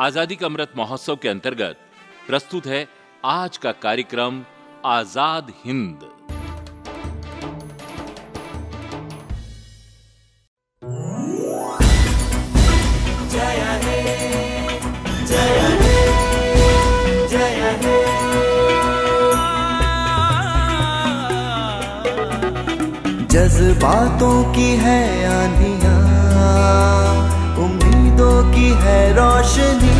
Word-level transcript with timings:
आज़ादी 0.00 0.36
का 0.36 0.46
अमृत 0.46 0.72
महोत्सव 0.76 1.16
के 1.22 1.28
अंतर्गत 1.28 1.76
प्रस्तुत 2.26 2.66
है 2.66 2.86
आज 3.24 3.56
का 3.56 3.72
कार्यक्रम, 3.82 4.42
आज़ाद 4.86 5.52
हिंद। 5.64 6.10
जज्बातों 23.30 24.36
की 24.54 24.70
है 24.82 25.00
आंधिया 25.28 25.94
उम्मीदों 27.64 28.36
की 28.52 28.68
है 28.82 29.00
रोशनी। 29.16 29.93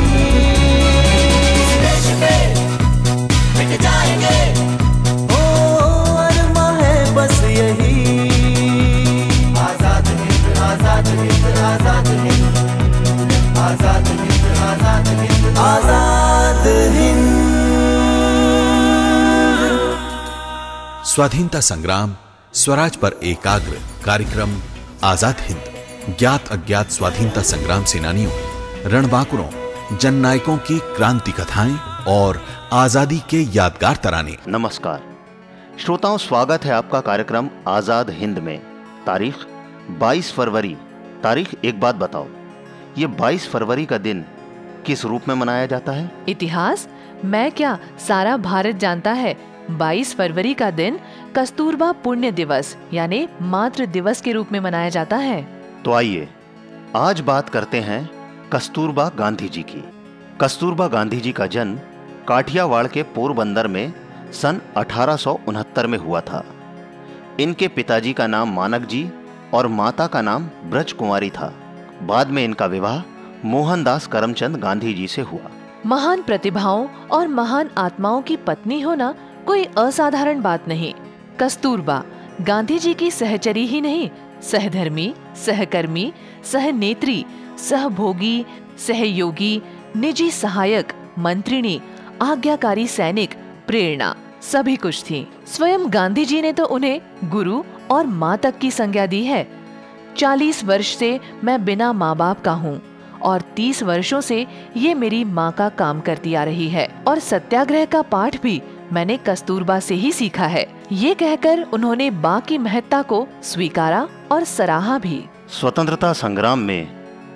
स्वाधीनता 21.15 21.61
संग्राम 21.61 22.15
स्वराज 22.53 22.97
पर 22.97 23.13
एकाग्र 23.25 23.77
कार्यक्रम 24.05 24.55
आज़ाद 25.05 25.37
हिंद 25.41 26.17
ज्ञात 26.19 26.49
अज्ञात 26.49 26.91
स्वाधीनता 26.91 27.43
संग्राम 27.43 27.85
सेनानियों 27.85 28.33
रणबांकुरों 28.91 29.99
जन 29.99 30.15
नायकों 30.15 30.57
की 30.57 30.79
क्रांति 30.97 31.33
कथाएँ 31.33 31.77
और 32.09 32.41
आज़ादी 32.73 33.19
के 33.31 33.43
यादगार 33.59 33.97
तराने। 33.97 34.37
नमस्कार। 34.49 35.03
श्रोताओं 35.79 36.19
स्वागत 36.19 36.65
है 36.65 36.73
आपका 36.73 37.01
कार्यक्रम 37.01 37.51
आज़ाद 37.69 38.11
हिंद 38.11 38.39
में। 38.39 38.59
तारीख 39.07 39.47
22 40.01 40.33
फरवरी। 40.33 40.77
तारीख 41.23 41.65
एक 41.65 41.81
बात 41.81 41.95
बताओ। 41.95 42.27
ये 42.99 43.07
22 43.07 43.49
फरवरी 43.49 43.87
का 43.87 43.99
दिन 43.99 44.25
किस 44.87 45.05
रूप 45.05 45.29
में 45.29 45.35
मनाया 45.35 45.67
जाता 45.67 45.93
है? 45.93 46.13
इतिहास? 46.29 46.89
मैं 47.25 47.53
क्या 47.53 47.79
सारा 48.09 48.37
भारत 48.37 48.77
जानता 48.77 49.13
है? 49.13 49.54
22 49.71 50.15
फरवरी 50.17 50.53
का 50.55 50.71
दिन 50.71 50.99
कस्तूरबा 51.37 51.91
पुण्य 51.93 52.31
दिवस 52.33 52.77
यानी 52.93 53.29
मातृ 53.43 53.87
दिवस 53.87 54.21
के 54.21 54.33
रूप 54.33 54.53
में 54.53 54.59
मनाया 54.61 54.89
जाता 54.89 55.17
है। 55.17 55.43
तो 55.85 55.93
आइए 55.93 56.29
आज 56.97 57.21
बात 57.21 57.49
करते 57.49 57.81
हैं 57.81 58.11
कस्तूरबा 58.53 59.09
गांधी 59.19 59.49
जी 59.49 59.63
की। 59.63 59.83
कस्तूरबा 60.41 60.89
गांधी 60.89 61.21
जी 61.21 61.33
का 61.33 61.47
जन्म 61.47 61.79
काठियावाड़ 62.29 62.87
के 62.87 63.03
पोरबंदर 63.03 63.67
में 63.67 63.93
सन 64.33 64.61
अठारह 64.77 65.17
सौ 65.17 65.39
उनहत्तर 65.49 65.87
में 65.87 65.99
हुआ 65.99 66.21
था। 66.21 66.45
इनके 67.41 67.69
पिताजी 67.69 68.13
का 68.13 68.27
नाम 68.27 68.55
मानक 68.55 68.87
जी 68.87 69.11
और 69.55 69.67
माता 69.67 70.07
का 70.07 70.23
नाम 70.23 70.51
ब्रज 70.65 70.93
कुमारी 70.93 71.31
था। 71.31 71.53
बाद 72.03 72.29
में 72.29 72.45
इनका 72.45 72.67
विवाह 72.67 73.03
मोहनदास 73.45 74.07
करमचंद 74.07 74.57
गांधी 74.57 74.95
जी 74.95 75.07
से 75.09 75.23
हुआ। 75.23 75.51
महान 75.87 76.23
प्रतिभाओं 76.23 76.87
और 77.13 77.29
महान 77.29 77.71
आत्माओं 77.79 78.23
की 78.23 78.37
पत्नी 78.37 78.81
होना 78.81 79.15
कोई 79.47 79.65
असाधारण 79.77 80.41
बात 80.41 80.69
नहीं। 80.69 80.93
कस्तूरबा 81.41 82.03
गांधी 82.47 82.79
जी 82.79 82.93
की 82.95 83.11
सहचरी 83.11 83.65
ही 83.65 83.81
नहीं। 83.81 84.09
सहधर्मी, 84.43 85.15
सहकर्मी, 85.37 86.13
सहनेत्री, 86.45 87.25
सहभोगी, 87.59 88.45
सहयोगी, 88.79 89.61
निजी 89.97 90.31
सहायक, 90.31 90.93
मंत्रिणी, 91.19 91.79
आज्ञाकारी 92.23 92.87
सैनिक, 92.87 93.35
प्रेरणा, 93.67 94.15
सभी 94.43 94.77
कुछ 94.77 95.03
थी। 95.03 95.27
स्वयं 95.47 95.87
गांधी 95.89 96.25
जी 96.25 96.41
ने 96.43 96.53
तो 96.53 96.65
उन्हें 96.67 97.01
गुरु 97.25 97.63
और 97.91 98.07
माँ 98.07 98.37
तक 98.39 98.59
की 98.59 98.71
संज्ञा 98.71 99.07
दी 99.07 99.25
है। 99.25 99.47
चालीस 100.17 100.65
वर्ष 100.65 100.97
से 100.97 101.19
मैं 101.45 101.65
बिना 101.65 101.93
माँ 101.93 102.17
बाप 102.17 102.43
का 102.43 102.53
हूँ 102.53 102.81
और 103.23 103.41
तीस 103.57 103.83
वर्षों 103.83 104.21
से 104.21 104.47
ये 104.77 104.95
मेरी 104.95 105.25
माँ 105.25 105.51
का 105.53 105.69
काम 105.69 106.01
करती 106.01 106.35
आ 106.35 106.45
रही 106.45 106.69
है 106.69 106.89
और 107.09 107.19
सत्याग्रह 107.19 107.85
का 107.85 108.03
पाठ 108.03 108.43
भी 108.43 108.61
मैंने 108.93 109.17
कस्तूरबा 109.17 109.81
से 109.81 109.95
ही 109.95 110.13
सीखा 110.13 110.47
है। 110.47 110.67
ये 110.93 111.15
कहकर 111.15 111.63
उन्होंने 111.63 112.11
बा 112.11 112.41
की 112.41 112.59
महत्ता 112.59 113.03
को 113.03 113.27
स्वीकारा 113.43 114.09
और 114.33 114.45
सराहा 114.45 114.99
भी। 114.99 115.25
स्वतंत्रता 115.49 116.13
संग्राम 116.13 116.59
में 116.59 116.89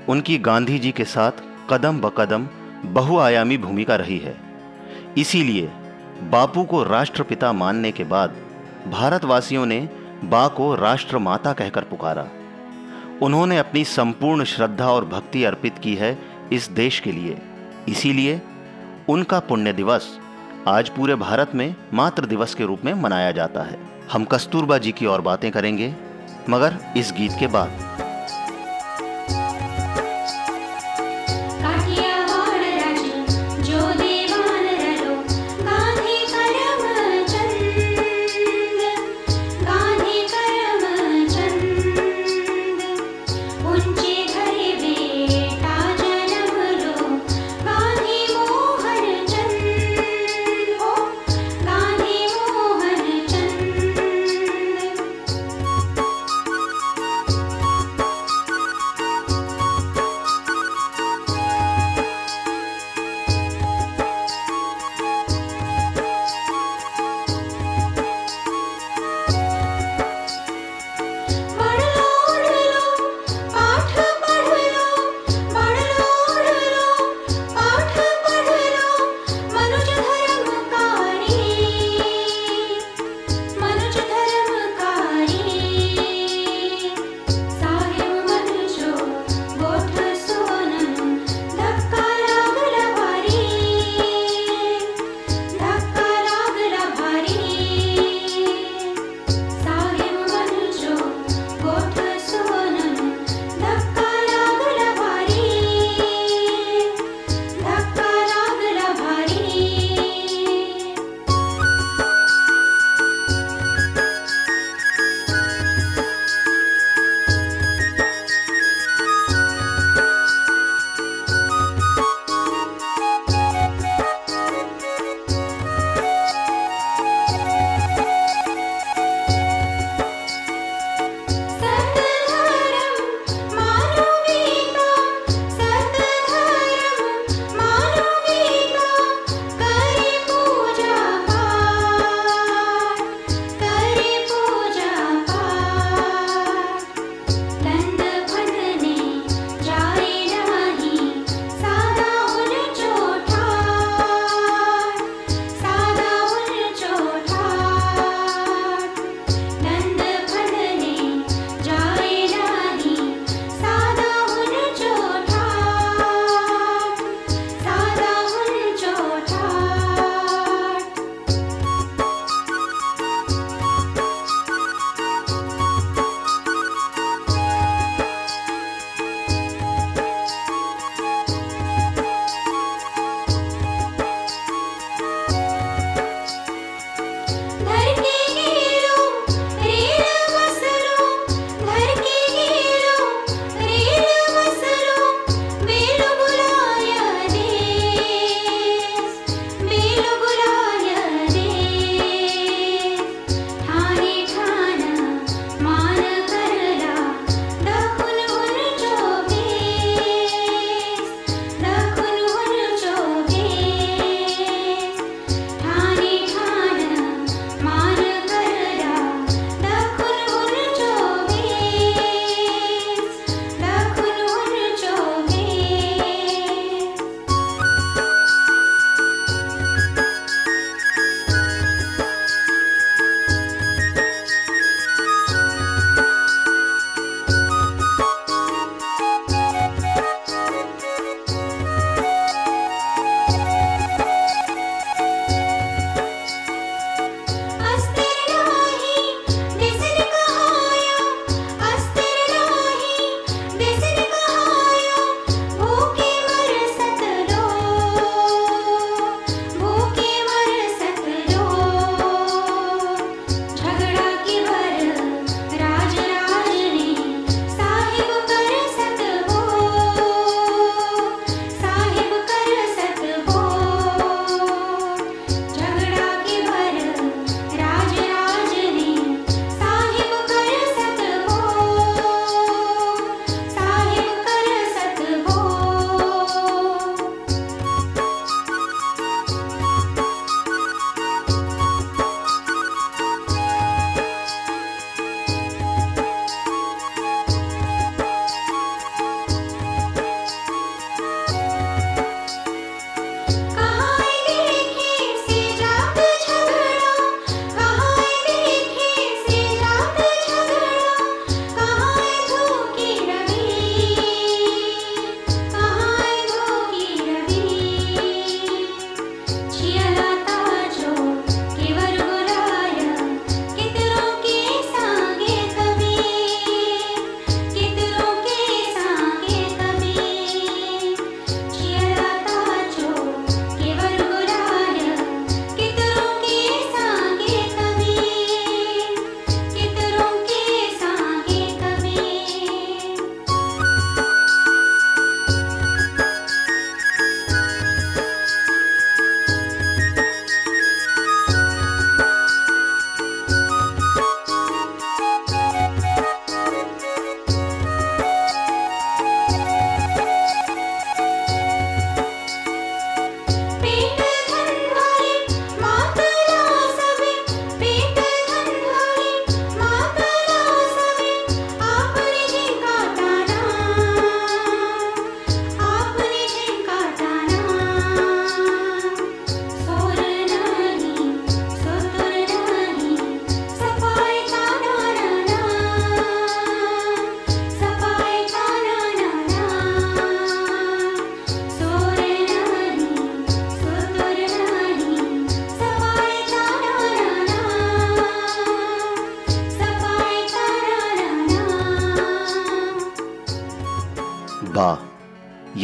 उनकी 0.08 0.38
गांधी 0.38 0.78
जी 0.78 0.92
के 0.92 1.04
साथ 1.04 1.32
कदम 1.70 2.00
ब 2.00 2.12
कदम 2.18 2.48
बहुआयामी 2.84 3.58
भूमिका 3.58 3.96
रही 3.96 4.18
है। 4.18 4.36
इसीलिए 5.18 5.70
बापू 6.22 6.64
को 6.64 6.82
राष्ट्रपिता 6.84 7.52
मानने 7.52 7.92
के 7.92 8.04
बाद 8.04 8.36
भारतवासियों 8.88 9.66
ने 9.66 9.88
बा 10.24 10.48
को 10.48 10.74
राष्ट्र 10.74 11.18
माता 11.18 11.52
कहकर 11.52 11.82
पुकारा। 11.82 12.26
उन्होंने 13.22 13.58
अपनी 13.58 13.84
संपूर्ण 13.84 14.44
श्रद्धा 14.44 14.86
और 14.86 15.04
भक्ति 15.04 15.44
अर्पित 15.44 15.78
की 15.78 15.94
है 15.94 16.18
इस 16.52 16.68
देश 16.70 17.00
के 17.00 17.12
लिए। 17.12 17.38
इसीलिए 17.88 18.40
उनका 19.08 19.40
पुण्य 19.40 19.72
दिवस 19.72 20.18
आज 20.68 20.88
पूरे 20.88 21.14
भारत 21.14 21.52
में 21.54 21.74
मातृ 21.94 22.26
दिवस 22.26 22.54
के 22.54 22.64
रूप 22.64 22.84
में 22.84 22.92
मनाया 22.94 23.30
जाता 23.32 23.62
है। 23.62 23.78
हम 24.12 24.24
कस्तूरबा 24.24 24.78
जी 24.78 24.92
की 24.92 25.06
और 25.06 25.20
बातें 25.20 25.50
करेंगे, 25.50 25.94
मगर 26.50 26.76
इस 26.96 27.12
गीत 27.16 27.32
के 27.40 27.46
बाद। 27.46 27.87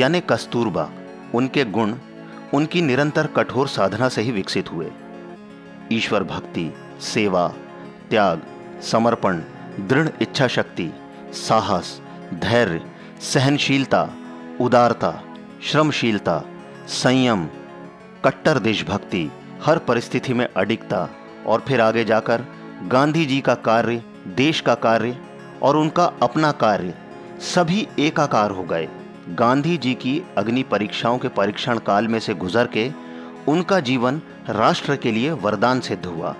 यानी 0.05 0.21
कस्तूरबा, 0.21 0.91
उनके 1.35 1.65
गुण, 1.65 1.95
उनकी 2.55 2.83
निरंतर 2.83 3.27
कठोर 3.27 3.69
साधना 3.69 4.09
से 4.09 4.23
ही 4.23 4.33
विकसित 4.33 4.73
हुए। 4.73 4.91
ईश्वर 5.93 6.25
भक्ति, 6.25 6.75
सेवा, 7.01 7.49
त्याग, 8.11 8.43
समर्पण, 8.83 9.41
दृढ़ 9.81 10.09
इच्छा 10.23 10.47
शक्ति 10.47 10.93
साहस, 11.33 12.01
धैर्य, 12.35 12.81
सहनशीलता, 13.21 14.11
उदारता, 14.61 15.23
श्रमशीलता, 15.63 16.45
संयम, 16.89 17.47
कट्टर 18.25 18.59
देशभक्ति, 18.59 19.31
हर 19.65 19.79
परिस्थिति 19.79 20.35
में 20.35 20.49
अडिगता 20.57 21.09
और 21.47 21.65
फिर 21.69 21.81
आगे 21.81 22.05
जाकर 22.05 22.45
गांधी 22.83 23.25
जी 23.27 23.41
का 23.41 23.55
कार्य, 23.55 24.03
देश 24.27 24.61
का 24.61 24.75
कार्य 24.75 25.17
और 25.63 25.77
उनका 25.77 26.05
अपना 26.23 26.53
कार्य 26.53 26.95
सभी 27.55 27.89
एकाकार 27.99 28.51
हो 28.51 28.65
गए। 28.65 28.89
गांधी 29.29 29.77
जी 29.77 29.95
की 29.95 30.23
अग्नि 30.39 30.63
परीक्षाओं 30.63 31.19
के 31.19 31.29
परीक्षण 31.29 31.79
काल 31.79 32.09
में 32.09 32.19
से 32.19 32.35
गुजर 32.35 32.67
के 32.67 32.93
उनका 33.49 33.81
जीवन 33.81 34.21
राष्ट्र 34.49 34.97
के 34.97 35.13
लिए 35.13 35.31
वरदान 35.31 35.81
सिद्ध 35.81 36.07
हुआ। 36.07 36.35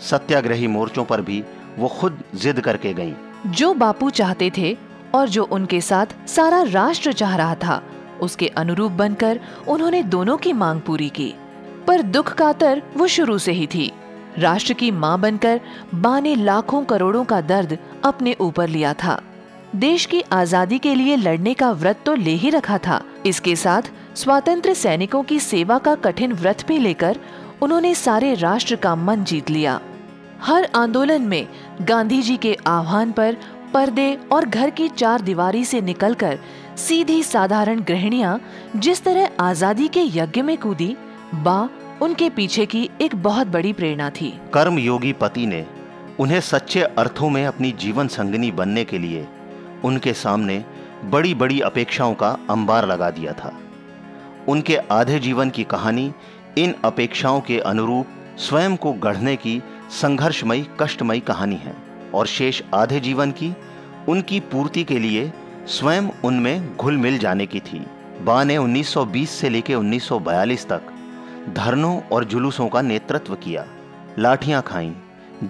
सत्याग्रही 0.00 0.66
मोर्चों 0.66 1.04
पर 1.04 1.20
भी 1.20 1.44
वो 1.78 1.88
खुद 1.88 2.18
जिद 2.34 2.60
करके 2.60 2.94
गईं। 2.94 3.14
जो 3.46 3.74
बापू 3.74 4.10
चाहते 4.10 4.52
थे 4.58 4.76
और 5.14 5.28
जो 5.28 5.44
उनके 5.44 5.80
साथ 5.80 6.28
सारा 6.28 6.62
राष्ट्र 6.62 7.12
चाह 7.12 7.36
रहा 7.36 7.54
था, 7.54 7.82
उसके 8.20 8.48
अनुरूप 8.48 8.92
बनकर 8.92 9.40
उन्होंने 9.68 10.02
दोनों 10.02 10.36
की 10.36 10.52
मांग 10.52 10.80
पूरी 10.80 11.08
की। 11.08 11.34
पर 11.86 12.02
दुख 12.02 12.34
कातर 12.34 12.82
वो 12.96 13.06
शुरू 13.06 13.38
से 13.38 13.52
ही 13.52 13.66
थी। 13.66 13.92
राष्ट्र 14.38 14.72
की 14.72 14.90
माँ 14.90 15.20
बनकर 15.20 15.60
बा 15.94 16.20
ने 16.20 16.34
लाखों 16.34 16.84
करोड़ों 16.84 17.24
का 17.24 17.40
दर्द 17.40 17.78
अपने 18.04 18.36
ऊपर 18.40 18.68
लिया 18.68 18.94
था। 18.94 19.22
देश 19.74 20.04
की 20.06 20.20
आज़ादी 20.32 20.78
के 20.78 20.94
लिए 20.94 21.14
लड़ने 21.16 21.52
का 21.54 21.70
व्रत 21.72 22.02
तो 22.06 22.14
ले 22.14 22.32
ही 22.32 22.50
रखा 22.50 22.76
था। 22.78 23.00
इसके 23.26 23.54
साथ 23.56 23.82
स्वतंत्र 24.14 24.74
सैनिकों 24.74 25.22
की 25.22 25.38
सेवा 25.40 25.78
का 25.78 25.94
कठिन 25.94 26.32
व्रत 26.32 26.64
भी 26.68 26.78
लेकर 26.78 27.18
उन्होंने 27.62 27.94
सारे 27.94 28.32
राष्ट्र 28.34 28.76
का 28.76 28.94
मन 28.96 29.24
जीत 29.24 29.50
लिया। 29.50 29.80
हर 30.40 30.68
आंदोलन 30.74 31.22
में 31.22 31.46
गांधी 31.82 32.20
जी 32.22 32.36
के 32.36 32.56
आह्वान 32.66 33.12
पर 33.12 33.36
पर्दे 33.74 34.16
और 34.32 34.44
घर 34.44 34.70
की 34.70 34.88
चार 34.88 35.20
दीवारी 35.20 35.64
से 35.64 35.80
निकलकर 35.80 36.38
सीधी 36.78 37.22
साधारण 37.22 37.80
गृहिणियाँ 37.80 38.40
जिस 38.76 39.04
तरह 39.04 39.30
आज़ादी 39.40 39.88
के 39.88 40.04
यज्ञ 40.14 40.42
में 40.42 40.56
कूदी, 40.58 40.96
बा 41.34 41.68
उनके 42.02 42.30
पीछे 42.30 42.66
की 42.66 42.88
एक 43.00 43.22
बहुत 43.22 43.46
बड़ी 43.46 43.72
प्रेरणा 43.72 44.10
थी। 44.12 44.34
कर्म 44.54 44.78
योगी 44.78 45.12
पति 45.12 45.46
ने 45.46 45.64
उन्हें 46.20 46.40
सच्चे 46.42 46.82
अर्थों 46.82 47.30
में 47.30 47.44
अपनी 47.46 47.72
जीवन 47.80 48.08
संगनी 48.08 48.50
बनने 48.52 48.84
के 48.84 48.98
लिए 48.98 49.26
उनके 49.84 50.12
सामने 50.12 50.64
बड़ी 51.04 51.34
बड़ी 51.34 51.60
अपेक्षाओं 51.60 52.14
का 52.14 52.38
अंबार 52.50 52.86
लगा 52.86 53.10
दिया 53.10 53.32
था। 53.32 53.52
उनके 54.48 54.76
आधे 54.76 55.18
जीवन 55.18 55.50
की 55.50 55.64
कहानी 55.64 56.12
इन 56.58 56.74
अपेक्षाओं 56.84 57.40
के 57.40 57.58
अनुरूप 57.58 58.06
स्वयं 58.38 58.76
को 58.76 58.92
गढ़ने 58.92 59.36
की 59.36 59.62
संघर्षमयी, 59.90 60.66
कष्टमयी 60.80 61.20
कहानी 61.20 61.56
है 61.56 61.74
और 62.14 62.26
शेष 62.26 62.62
आधे 62.74 63.00
जीवन 63.00 63.30
की, 63.30 63.54
उनकी 64.08 64.40
पूर्ति 64.40 64.84
के 64.84 64.98
लिए 64.98 65.32
स्वयं 65.66 66.08
उनमें 66.24 66.76
घुल 66.76 66.96
मिल 66.96 67.18
जाने 67.18 67.46
की 67.46 67.60
थी। 67.60 67.86
बा 68.22 68.42
ने 68.44 68.56
1920 68.58 69.30
से 69.30 69.48
लेकर 69.48 69.74
1942 69.74 70.66
तक 70.68 70.82
धरनों 71.54 72.00
और 72.12 72.24
जुलूसों 72.24 72.68
का 72.68 72.82
नेतृत्व 72.82 73.34
किया। 73.34 73.66
लाठियाँ 74.18 74.62
खाईं, 74.62 74.92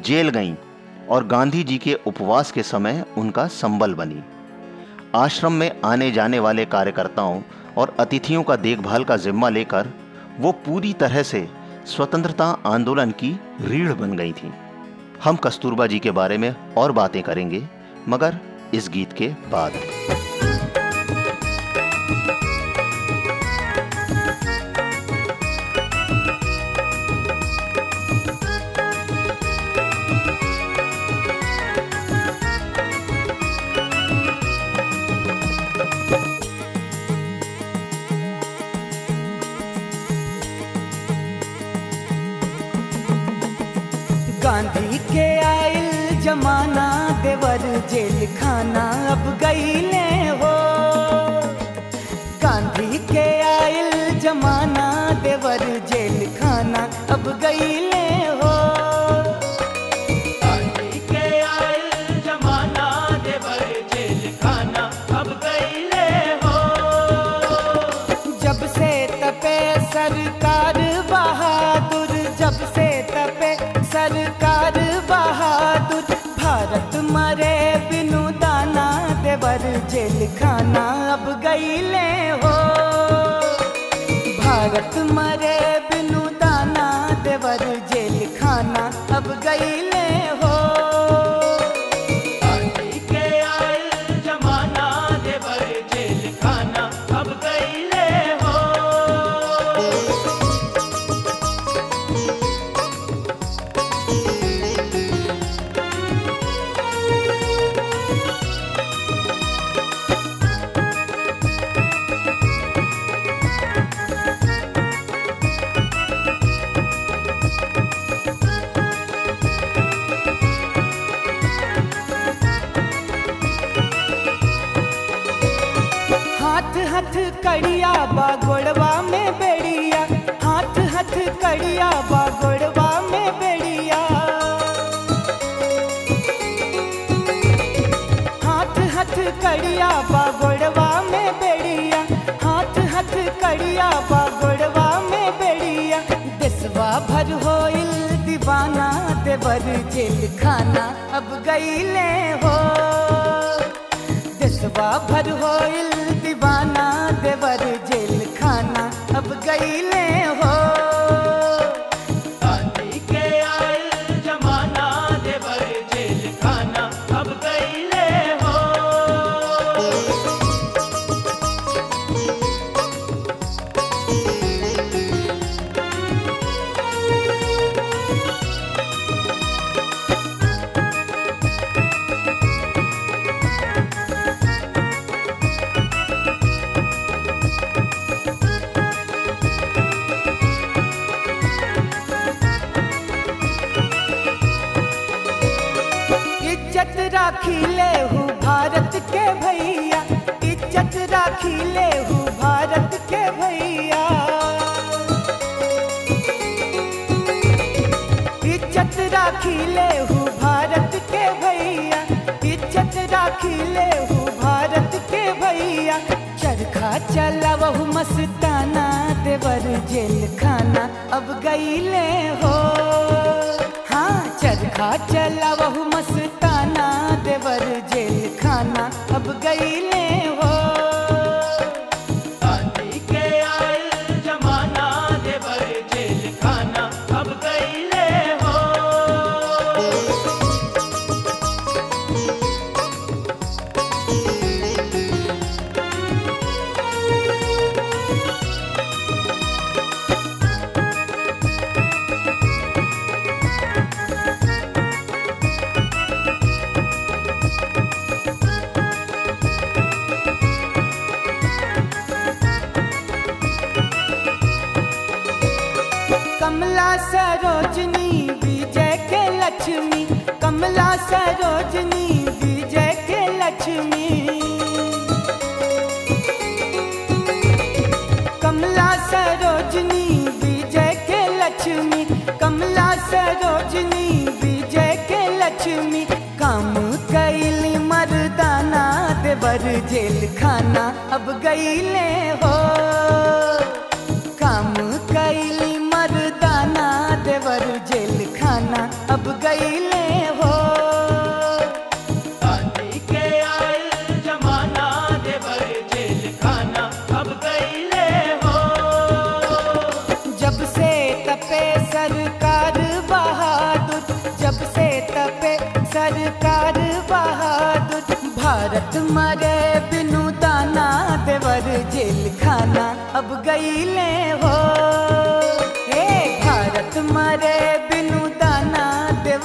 जेल 0.02 0.28
गईं 0.28 0.54
और 1.10 1.26
गांधी 1.26 1.62
जी 1.64 1.78
के 1.78 1.94
उपवास 2.06 2.52
के 2.52 2.62
समय 2.62 3.04
उनका 3.18 3.46
संबल 3.46 3.94
बनी। 3.94 4.22
आश्रम 5.14 5.52
में 5.52 5.70
आने 5.84 6.10
जाने 6.10 6.38
वाले 6.38 6.64
कार्यकर्ताओं 6.64 7.40
और 7.76 7.94
अतिथियों 8.00 8.42
का 8.42 8.56
देखभाल 8.56 9.04
का 9.04 9.16
जिम्मा 9.16 9.48
लेकर 9.48 9.88
वो 10.40 10.52
पूरी 10.52 10.92
तरह 10.92 11.22
से 11.22 11.48
स्वतंत्रता 11.86 12.46
आंदोलन 12.66 13.10
की 13.10 13.40
रीढ़ 13.60 13.92
बन 13.92 14.16
गई 14.16 14.32
थी। 14.32 14.52
हम 15.24 15.36
कस्तूरबा 15.36 15.86
जी 15.86 15.98
के 15.98 16.10
बारे 16.10 16.38
में 16.38 16.54
और 16.74 16.92
बातें 16.92 17.22
करेंगे, 17.22 17.62
मगर 18.08 18.38
इस 18.74 18.88
गीत 18.88 19.12
के 19.12 19.28
बाद। 19.28 19.72
गांधी 44.44 44.98
के 45.12 45.26
आयल 45.40 46.20
जमाना, 46.22 46.86
देवर 47.22 47.62
जेल 47.90 48.26
खाना 48.36 48.84
अब 49.12 49.22
गई 49.42 49.74
ले 49.90 50.08
हो। 50.40 50.52
गांधी 52.42 52.98
के 53.12 53.26
आयल 53.52 54.18
जमाना, 54.20 54.88
देवर 55.22 55.64
जेल 55.92 56.26
खाना 56.38 56.82
अब 57.14 57.28
गईले 57.42 58.06
हो 58.08 58.13
जेल 79.92 80.26
खाना 80.38 80.84
अब 81.12 81.24
गईले 81.44 82.08
हो। 82.42 82.54
भारत 84.40 84.98
मरे 85.12 85.58
बिनु 85.88 86.20
दाना, 86.42 86.86
देवर 87.24 87.64
जेल 87.92 88.18
खाना 88.38 88.84
अब 89.16 89.26
गईले 89.46 89.92
हो 89.92 89.93
कड़िया 139.74 139.90
बा 140.10 140.24
गोड़वा 140.40 140.88
में 141.02 141.34
बेड़िया। 141.38 141.98
हाथ 142.42 142.78
हाथ 142.92 143.14
कड़िया 143.42 143.88
बा 144.10 144.20
गोड़वा 144.40 144.86
में 145.10 145.38
बेड़िया। 145.38 145.98
देसवा 146.38 146.90
भर 147.08 147.32
होइल 147.42 147.90
दीवाना, 148.26 148.88
देवर 149.24 149.66
जेल 149.94 150.20
खाना 150.38 150.84
अब 151.18 151.26
गईले 151.46 152.10
हो। 152.44 152.54
देसवा 154.38 154.90
भर 155.10 155.30
होइल 155.42 155.90
दीवाना, 156.22 156.86
देवर 157.22 157.66
जेल 157.90 158.26
खाना 158.38 158.90
अब 159.18 159.28
गईले 159.46 160.06
हो। 160.38 160.54
भैया, 199.40 200.00
इज़्ज़त 200.50 200.96
राखी 201.12 201.56
ले 201.72 201.88
भारत 202.40 202.94
के 203.10 203.22
भैया। 203.38 204.02
इज़्ज़त 208.54 208.96
राखी 209.14 209.56
ले 209.74 209.88
भारत 210.40 211.00
के 211.12 211.24
भैया, 211.40 212.00
इज़्ज़त 212.52 212.96
राखी 213.12 213.56
ले 213.74 213.88
भारत 214.42 215.00
के 215.10 215.24
भैया। 215.40 215.98
चरखा 216.42 216.92
चला 217.08 217.56
बहु 217.56 217.84
मस्ताना, 217.92 218.86
देवर 219.24 219.68
जेल 219.90 220.26
खाना, 220.38 220.88
अब 221.16 221.40
गईले 221.44 222.08
हो 222.42 222.52
हाँ। 222.52 223.23
चरखा 224.74 225.06
चला 225.06 225.54
बहु 225.54 225.82
मस्ताना 225.86 226.86
देवर 227.24 227.62
जेल 227.94 228.18
खाना 228.42 228.84
अब 229.14 229.26
गई 229.44 229.70
ले 229.90 230.06
हो। 230.38 230.83
जेल 289.64 290.36
खाना, 290.40 290.84
अब 291.12 291.40
गई 291.44 291.76
ले 291.76 292.10
हो। 292.42 292.54
काम 294.40 294.74
कैली 295.12 295.78
मरदाना, 295.78 296.88
देवर 297.24 297.64
जेल 297.92 298.26
खाना, 298.40 298.82
अब 299.10 299.40
गई 299.42 299.78
ले 299.88 300.06
हो। 300.38 300.53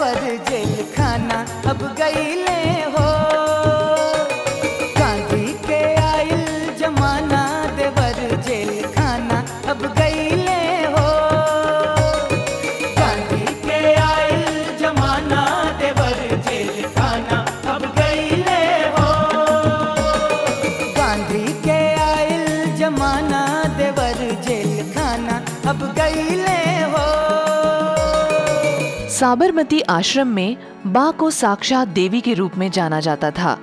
देवर 0.09 0.35
जेल 0.49 0.75
खाना 0.95 1.39
अब 1.69 1.81
गईले 1.99 2.58
हो 2.58 2.58
साबरमती 29.19 29.81
आश्रम 29.81 30.27
में 30.27 30.57
बा 30.87 31.11
को 31.11 31.31
साक्षात 31.31 31.87
देवी 31.87 32.21
के 32.21 32.33
रूप 32.33 32.51
में 32.57 32.71
जाना 32.71 32.99
जाता 32.99 33.31
था। 33.31 33.59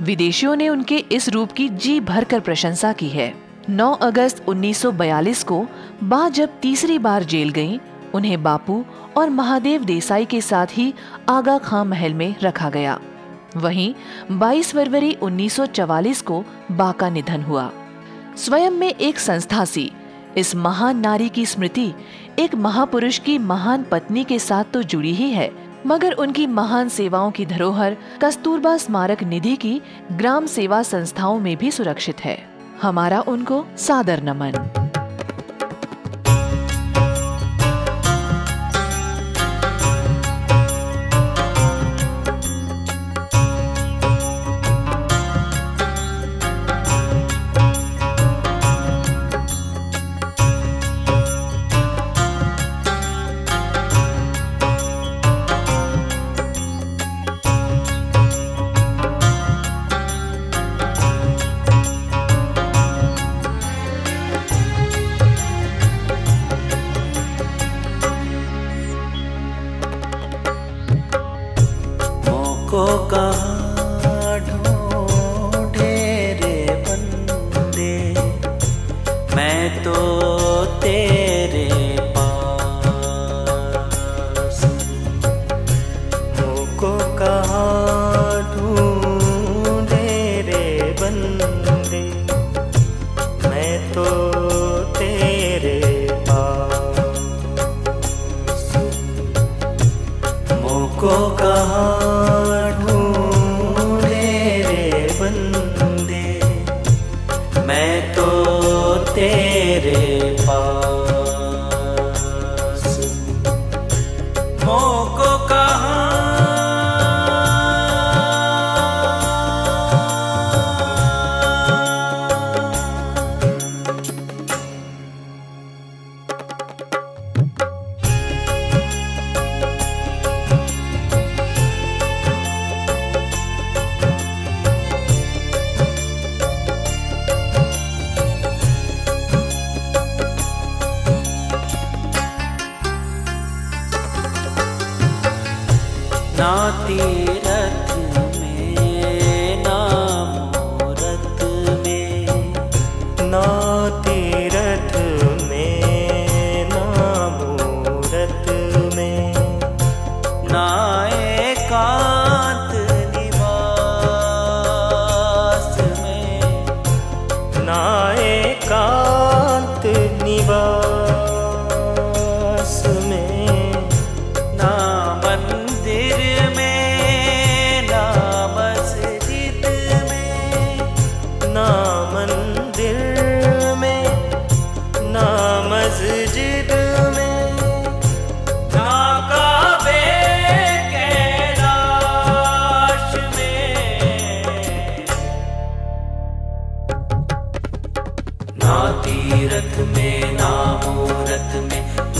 विदेशियों 0.00 0.56
ने 0.56 0.68
उनके 0.68 0.96
इस 0.98 1.28
रूप 1.28 1.52
की 1.52 1.68
जी 1.68 2.00
भर 2.00 2.24
कर 2.24 2.40
प्रशंसा 2.40 2.92
की 2.92 3.08
है। 3.08 3.34
9 3.70 3.92
अगस्त 3.92 4.48
1942 4.48 5.42
को 5.42 5.66
बा 6.02 6.28
जब 6.28 6.48
तीसरी 6.62 6.98
बार 6.98 7.24
जेल 7.24 7.50
गईं, 7.50 7.78
उन्हें 8.14 8.42
बापू 8.42 8.84
और 9.16 9.30
महादेव 9.30 9.84
देसाई 9.84 10.24
के 10.24 10.40
साथ 10.40 10.66
ही 10.70 10.94
आगा 11.28 11.58
खां 11.58 11.84
महल 11.84 12.14
में 12.14 12.34
रखा 12.42 12.70
गया। 12.70 13.00
वहीं 13.56 13.94
22 14.30 14.72
फरवरी 14.72 15.16
1944 15.22 16.22
को 16.22 16.44
बा 16.72 16.92
का 16.92 17.10
निधन 17.10 17.42
हुआ। 17.42 17.70
स्वयं 18.36 18.70
में 18.70 18.94
एक 18.94 19.18
संस्था 19.18 19.64
सी 19.64 19.92
इस 20.38 20.54
महान 20.54 20.96
नारी 20.96 21.28
की 21.28 21.46
स्मृति 21.46 21.92
एक 22.40 22.54
महापुरुष 22.54 23.18
की 23.18 23.38
महान 23.38 23.82
पत्नी 23.82 24.24
के 24.24 24.38
साथ 24.38 24.64
तो 24.72 24.82
जुड़ी 24.82 25.12
ही 25.14 25.30
है, 25.30 25.50
मगर 25.86 26.12
उनकी 26.12 26.46
महान 26.46 26.88
सेवाओं 26.88 27.30
की 27.30 27.46
धरोहर, 27.46 27.96
कस्तूरबा 28.22 28.76
स्मारक 28.76 29.22
निधि 29.22 29.56
की 29.56 29.80
ग्राम 30.12 30.46
सेवा 30.46 30.82
संस्थाओं 30.82 31.38
में 31.40 31.56
भी 31.56 31.70
सुरक्षित 31.70 32.20
है। 32.20 32.38
हमारा 32.82 33.20
उनको 33.20 33.64
सादर 33.76 34.22
नमन। 34.22 34.79
मैं 107.70 108.14
तो 108.14 108.24
तेरे 109.14 110.19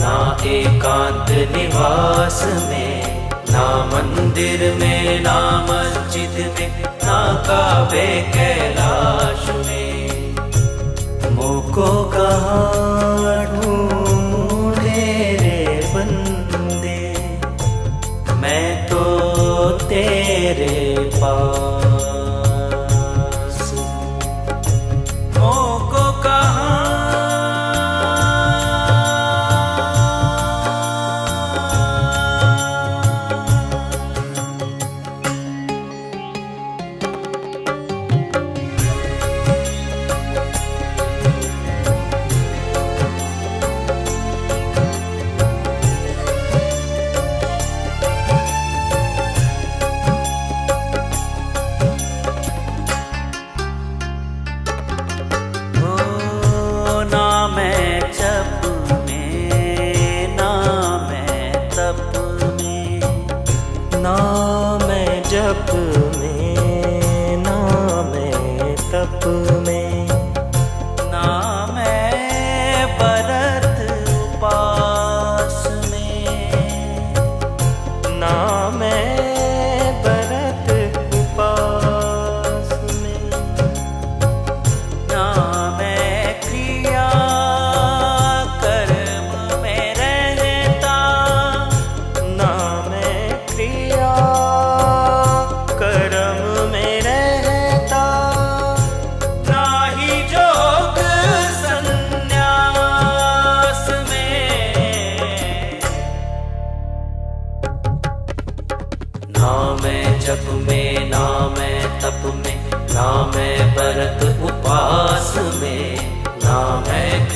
ना 0.01 0.37
एकांत 0.45 1.31
निवास 1.57 2.45
में, 2.69 3.31
ना 3.51 3.67
मंदिर 3.85 4.61
में, 4.75 5.21
ना 5.21 5.39
मस्जिद 5.71 6.55
में, 6.59 6.83
ना 7.05 7.19
काबे 7.49 8.07
कैलाश 8.37 9.49
में। 9.67 10.35
मोको 11.31 12.05
कहा 12.05 12.90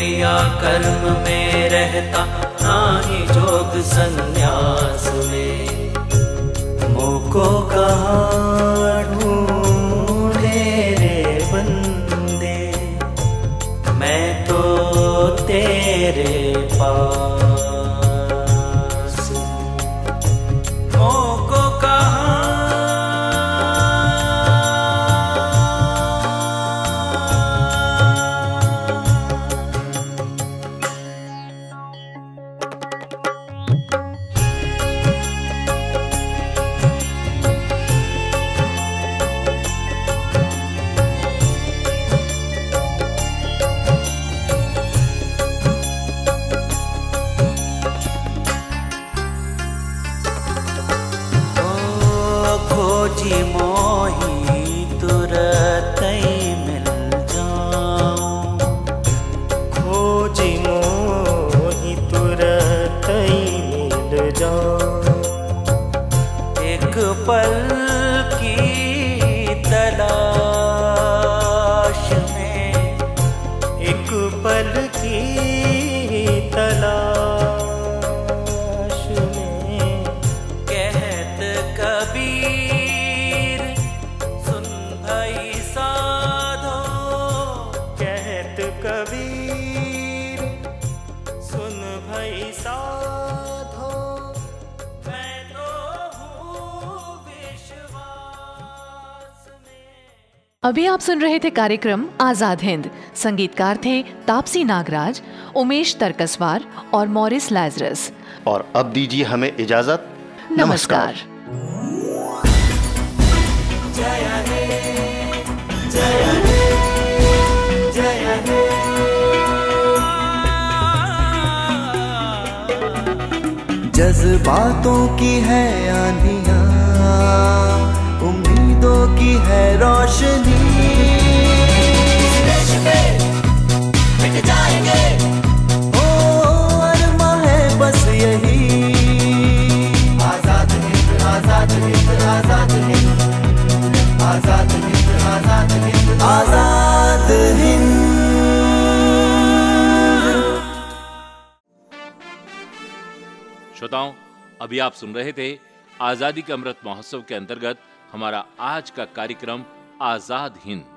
क्रिया 0.05 0.39
कर्म 0.63 1.05
में 1.25 1.69
रहता 1.69 2.25
ना 2.63 3.03
ही 3.05 3.21
जोग 3.27 3.81
संन्यास 3.83 5.05
में। 5.15 5.95
मोको 6.95 7.61
कहा 7.61 8.19
ढूंढे 9.03 10.61
रे 10.99 11.45
बंदे? 11.53 12.61
मैं 13.95 14.45
तो 14.45 14.63
तेरे 15.29 16.55
पास 16.57 17.14
अभी 100.75 100.87
आप 100.87 101.01
सुन 101.01 101.21
रहे 101.21 101.39
थे 101.39 101.51
कार्यक्रम 101.51 102.05
आज़ाद 102.21 102.63
हिंद। 102.63 102.89
संगीतकार 103.17 103.79
थे 103.85 104.03
तापसी 104.27 104.63
नागराज 104.65 105.21
उमेश 105.57 105.95
तरकसवार 106.01 106.65
और 106.95 107.09
मॉरिस 107.09 107.51
लैजरस। 107.53 108.01
और 108.47 108.67
अब 108.77 108.91
दीजिए 108.93 109.25
हमें 109.25 109.57
इजाज़त। 109.57 110.09
नमस्कार, 110.53 111.15
जज्बातों 123.95 125.07
की 125.19 125.35
है 125.41 125.65
आनिया। 125.93 126.63
रोशनी। 129.07 130.61
ओ 135.95 136.05
अरमा 136.83 137.33
है 137.37 137.59
बस 137.79 138.01
यही। 138.09 138.59
आज़ाद 140.23 140.73
हिंद 140.73 141.23
आज़ाद 141.23 141.73
हिंद 141.73 142.11
आज़ाद 142.23 142.73
हिंद। 142.73 143.21
आज़ाद 144.23 144.73
हिंद 144.73 145.09
आज़ाद 145.35 145.73
हिंद। 145.73 146.23
आज़ाद 146.23 147.31
हिंद। 147.61 147.93
श्रोताओं 153.79 154.13
अभी 154.63 154.79
आप 154.79 154.93
सुन 154.95 155.15
रहे 155.15 155.33
थे 155.33 155.59
आज़ादी 156.03 156.43
के 156.43 156.53
अमृत 156.53 156.77
महोत्सव 156.87 157.21
के 157.29 157.35
अंतर्गत 157.35 157.79
हमारा 158.15 158.45
आज 158.61 158.91
का 158.91 159.05
कार्यक्रम 159.15 159.65
आज़ाद 160.03 160.59
हिंद। 160.65 160.94